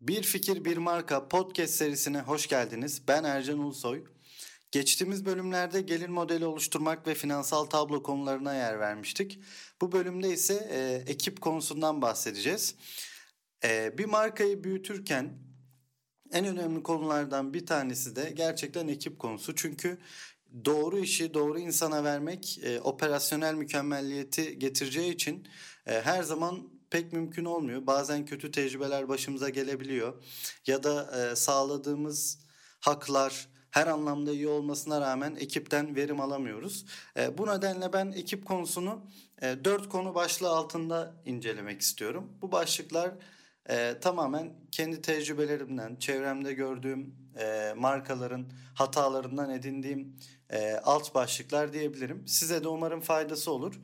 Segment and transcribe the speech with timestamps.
[0.00, 3.02] Bir Fikir Bir Marka podcast serisine hoş geldiniz.
[3.08, 4.04] Ben Ercan Ulusoy.
[4.70, 9.40] Geçtiğimiz bölümlerde gelir modeli oluşturmak ve finansal tablo konularına yer vermiştik.
[9.80, 12.74] Bu bölümde ise e, ekip konusundan bahsedeceğiz.
[13.64, 15.38] E, bir markayı büyütürken
[16.32, 19.54] en önemli konulardan bir tanesi de gerçekten ekip konusu.
[19.54, 19.98] Çünkü
[20.64, 25.48] doğru işi doğru insana vermek e, operasyonel mükemmelliyeti getireceği için
[25.86, 27.86] e, her zaman pek mümkün olmuyor.
[27.86, 30.24] Bazen kötü tecrübeler başımıza gelebiliyor.
[30.66, 32.38] Ya da e, sağladığımız
[32.80, 36.86] haklar her anlamda iyi olmasına rağmen ekipten verim alamıyoruz.
[37.16, 39.06] E, bu nedenle ben ekip konusunu
[39.42, 42.32] e, dört konu başlığı altında incelemek istiyorum.
[42.42, 43.10] Bu başlıklar
[43.68, 50.16] e, tamamen kendi tecrübelerimden, çevremde gördüğüm e, markaların hatalarından edindiğim
[50.50, 52.28] e, alt başlıklar diyebilirim.
[52.28, 53.80] Size de umarım faydası olur.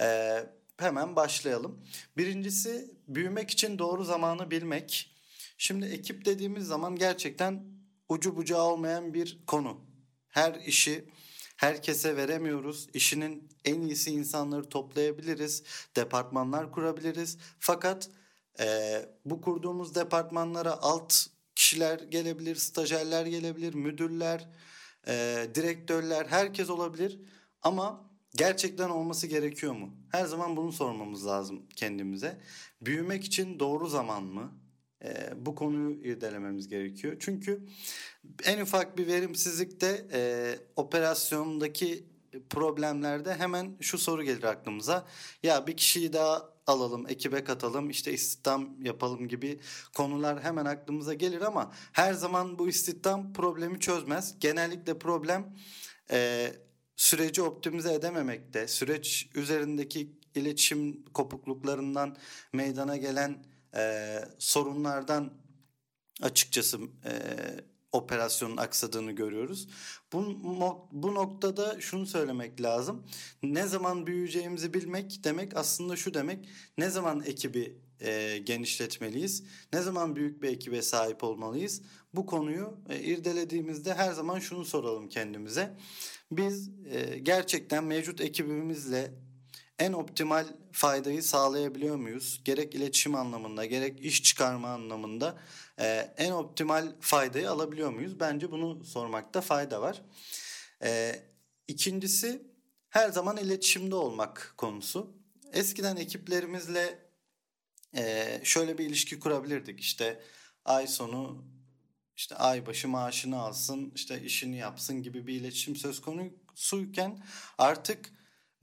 [0.00, 0.38] E,
[0.76, 1.84] hemen başlayalım.
[2.16, 5.14] Birincisi büyümek için doğru zamanı bilmek.
[5.58, 7.64] Şimdi ekip dediğimiz zaman gerçekten
[8.08, 9.80] ucu bucağı olmayan bir konu.
[10.28, 11.04] Her işi
[11.56, 12.88] herkese veremiyoruz.
[12.94, 15.62] İşinin en iyisi insanları toplayabiliriz.
[15.96, 17.38] Departmanlar kurabiliriz.
[17.58, 18.10] Fakat
[18.60, 18.66] e,
[19.24, 24.48] bu kurduğumuz departmanlara alt kişiler gelebilir, stajyerler gelebilir, müdürler,
[25.08, 27.20] e, direktörler, herkes olabilir.
[27.62, 29.96] Ama gerçekten olması gerekiyor mu?
[30.10, 32.40] Her zaman bunu sormamız lazım kendimize.
[32.80, 34.52] Büyümek için doğru zaman mı?
[35.04, 37.16] E, bu konuyu irdelememiz gerekiyor.
[37.20, 37.66] Çünkü
[38.44, 42.04] en ufak bir verimsizlikte e, operasyondaki
[42.50, 45.06] problemlerde hemen şu soru gelir aklımıza.
[45.42, 49.60] Ya bir kişiyi daha alalım, ekibe katalım, işte istihdam yapalım gibi
[49.94, 54.34] konular hemen aklımıza gelir ama her zaman bu istihdam problemi çözmez.
[54.40, 55.56] Genellikle problem
[56.10, 56.52] e,
[56.96, 62.16] süreci optimize edememekte, süreç üzerindeki iletişim kopukluklarından
[62.52, 63.44] meydana gelen
[63.76, 65.32] e, sorunlardan
[66.22, 67.12] açıkçası e,
[67.94, 69.68] operasyonun aksadığını görüyoruz.
[70.12, 70.38] Bu,
[70.92, 73.02] bu noktada şunu söylemek lazım.
[73.42, 76.48] Ne zaman büyüyeceğimizi bilmek demek aslında şu demek.
[76.78, 79.44] Ne zaman ekibi e, genişletmeliyiz?
[79.72, 81.82] Ne zaman büyük bir ekibe sahip olmalıyız?
[82.14, 85.76] Bu konuyu e, irdelediğimizde her zaman şunu soralım kendimize.
[86.30, 89.14] Biz e, gerçekten mevcut ekibimizle
[89.78, 92.40] en optimal faydayı sağlayabiliyor muyuz?
[92.44, 95.38] Gerek iletişim anlamında gerek iş çıkarma anlamında
[95.78, 98.20] e, en optimal faydayı alabiliyor muyuz?
[98.20, 100.02] Bence bunu sormakta fayda var.
[100.82, 101.22] E,
[101.68, 102.42] ikincisi
[102.88, 105.16] her zaman iletişimde olmak konusu.
[105.52, 106.98] Eskiden ekiplerimizle
[107.96, 109.80] e, şöyle bir ilişki kurabilirdik.
[109.80, 110.22] İşte
[110.64, 111.44] ay sonu
[112.16, 117.24] işte ay başı maaşını alsın, işte işini yapsın gibi bir iletişim söz konusuyken
[117.58, 118.12] artık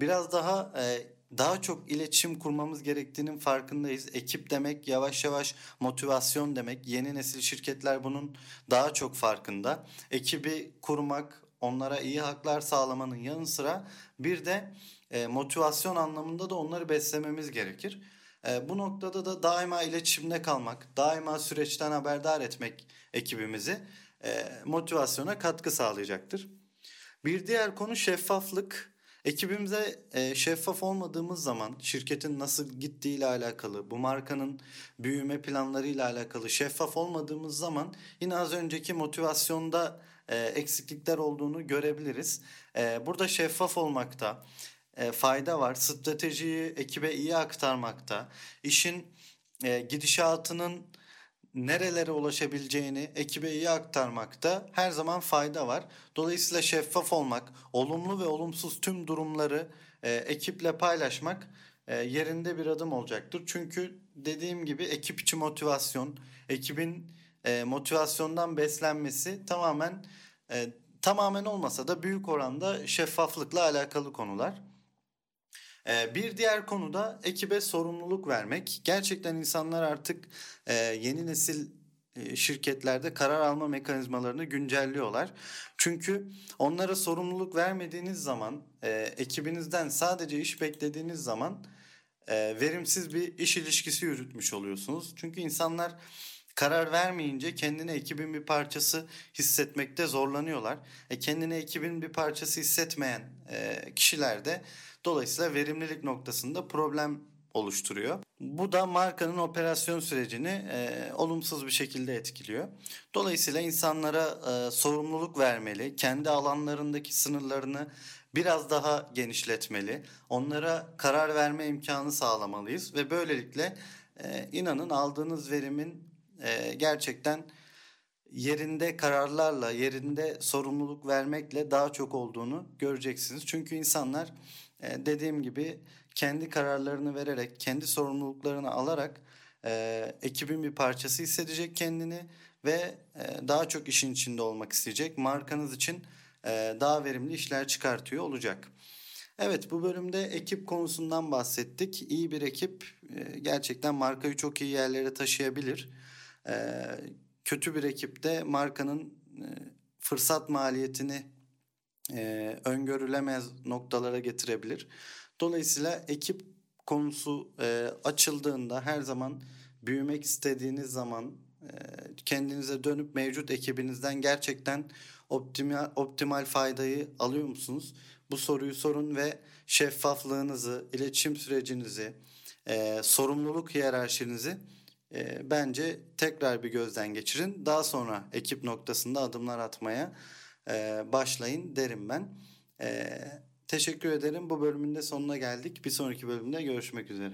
[0.01, 1.07] biraz daha e,
[1.37, 4.09] daha çok iletişim kurmamız gerektiğinin farkındayız.
[4.13, 6.87] Ekip demek yavaş yavaş motivasyon demek.
[6.87, 8.35] Yeni nesil şirketler bunun
[8.69, 9.85] daha çok farkında.
[10.11, 13.87] Ekibi kurmak, onlara iyi haklar sağlamanın yanı sıra
[14.19, 14.73] bir de
[15.11, 18.01] e, motivasyon anlamında da onları beslememiz gerekir.
[18.47, 23.79] E, bu noktada da daima iletişimde kalmak, daima süreçten haberdar etmek ekibimizi
[24.23, 26.49] e, motivasyona katkı sağlayacaktır.
[27.25, 28.91] Bir diğer konu şeffaflık.
[29.25, 34.59] Ekibimize e, şeffaf olmadığımız zaman şirketin nasıl gittiği ile alakalı, bu markanın
[34.99, 42.41] büyüme planları ile alakalı şeffaf olmadığımız zaman yine az önceki motivasyonda e, eksiklikler olduğunu görebiliriz.
[42.77, 44.45] E, burada şeffaf olmakta
[44.97, 45.75] e, fayda var.
[45.75, 48.29] Stratejiyi ekibe iyi aktarmakta,
[48.63, 49.07] işin
[49.63, 50.85] e, gidişatının
[51.53, 55.83] nerelere ulaşabileceğini ekibe iyi aktarmakta her zaman fayda var.
[56.15, 59.67] Dolayısıyla şeffaf olmak, olumlu ve olumsuz tüm durumları
[60.03, 61.47] e, ekiple paylaşmak
[61.87, 63.43] e, yerinde bir adım olacaktır.
[63.45, 66.19] Çünkü dediğim gibi ekip içi motivasyon,
[66.49, 67.07] ekibin
[67.45, 70.05] e, motivasyondan beslenmesi tamamen
[70.51, 70.69] e,
[71.01, 74.61] tamamen olmasa da büyük oranda şeffaflıkla alakalı konular.
[75.87, 78.81] Ee, bir diğer konu da ekibe sorumluluk vermek.
[78.83, 80.27] Gerçekten insanlar artık
[80.67, 81.69] e, yeni nesil
[82.15, 85.33] e, şirketlerde karar alma mekanizmalarını güncelliyorlar.
[85.77, 86.29] Çünkü
[86.59, 91.65] onlara sorumluluk vermediğiniz zaman, e, ekibinizden sadece iş beklediğiniz zaman
[92.31, 95.13] verimsiz bir iş ilişkisi yürütmüş oluyorsunuz.
[95.15, 95.95] Çünkü insanlar
[96.55, 100.77] karar vermeyince kendini ekibin bir parçası hissetmekte zorlanıyorlar.
[101.09, 103.21] E kendini ekibin bir parçası hissetmeyen
[103.51, 104.61] e, kişiler de
[105.05, 107.19] Dolayısıyla verimlilik noktasında problem
[107.53, 108.19] oluşturuyor.
[108.39, 112.67] Bu da markanın operasyon sürecini e, olumsuz bir şekilde etkiliyor.
[113.13, 117.87] Dolayısıyla insanlara e, sorumluluk vermeli, kendi alanlarındaki sınırlarını
[118.35, 120.03] biraz daha genişletmeli.
[120.29, 123.77] Onlara karar verme imkanı sağlamalıyız ve böylelikle
[124.23, 126.10] e, inanın aldığınız verimin
[126.43, 127.43] e, gerçekten
[128.31, 133.45] yerinde kararlarla, yerinde sorumluluk vermekle daha çok olduğunu göreceksiniz.
[133.45, 134.33] Çünkü insanlar
[134.81, 135.79] e, dediğim gibi
[136.15, 139.21] kendi kararlarını vererek, kendi sorumluluklarını alarak
[139.65, 142.25] e, ekibin bir parçası hissedecek kendini
[142.65, 145.17] ve e, daha çok işin içinde olmak isteyecek.
[145.17, 146.03] Markanız için
[146.45, 148.67] e, daha verimli işler çıkartıyor olacak.
[149.39, 152.01] Evet bu bölümde ekip konusundan bahsettik.
[152.01, 152.85] İyi bir ekip
[153.15, 155.89] e, gerçekten markayı çok iyi yerlere taşıyabilir.
[156.47, 156.85] E,
[157.45, 159.45] kötü bir ekip de markanın e,
[159.99, 161.25] fırsat maliyetini
[162.13, 164.87] e, öngörülemez noktalara getirebilir.
[165.41, 166.45] Dolayısıyla ekip
[166.85, 169.41] konusu e, açıldığında her zaman
[169.81, 171.67] büyümek istediğiniz zaman e,
[172.25, 174.89] kendinize dönüp mevcut ekibinizden gerçekten
[175.29, 177.93] optimal, optimal faydayı alıyor musunuz?
[178.31, 182.13] Bu soruyu sorun ve şeffaflığınızı, iletişim sürecinizi,
[182.67, 184.57] e, sorumluluk hiyerarşinizi
[185.15, 187.65] e, bence tekrar bir gözden geçirin.
[187.65, 190.13] Daha sonra ekip noktasında adımlar atmaya
[190.69, 192.29] e, başlayın derim ben.
[192.81, 193.17] E,
[193.67, 194.49] teşekkür ederim.
[194.49, 195.85] Bu bölümün de sonuna geldik.
[195.85, 197.33] Bir sonraki bölümde görüşmek üzere.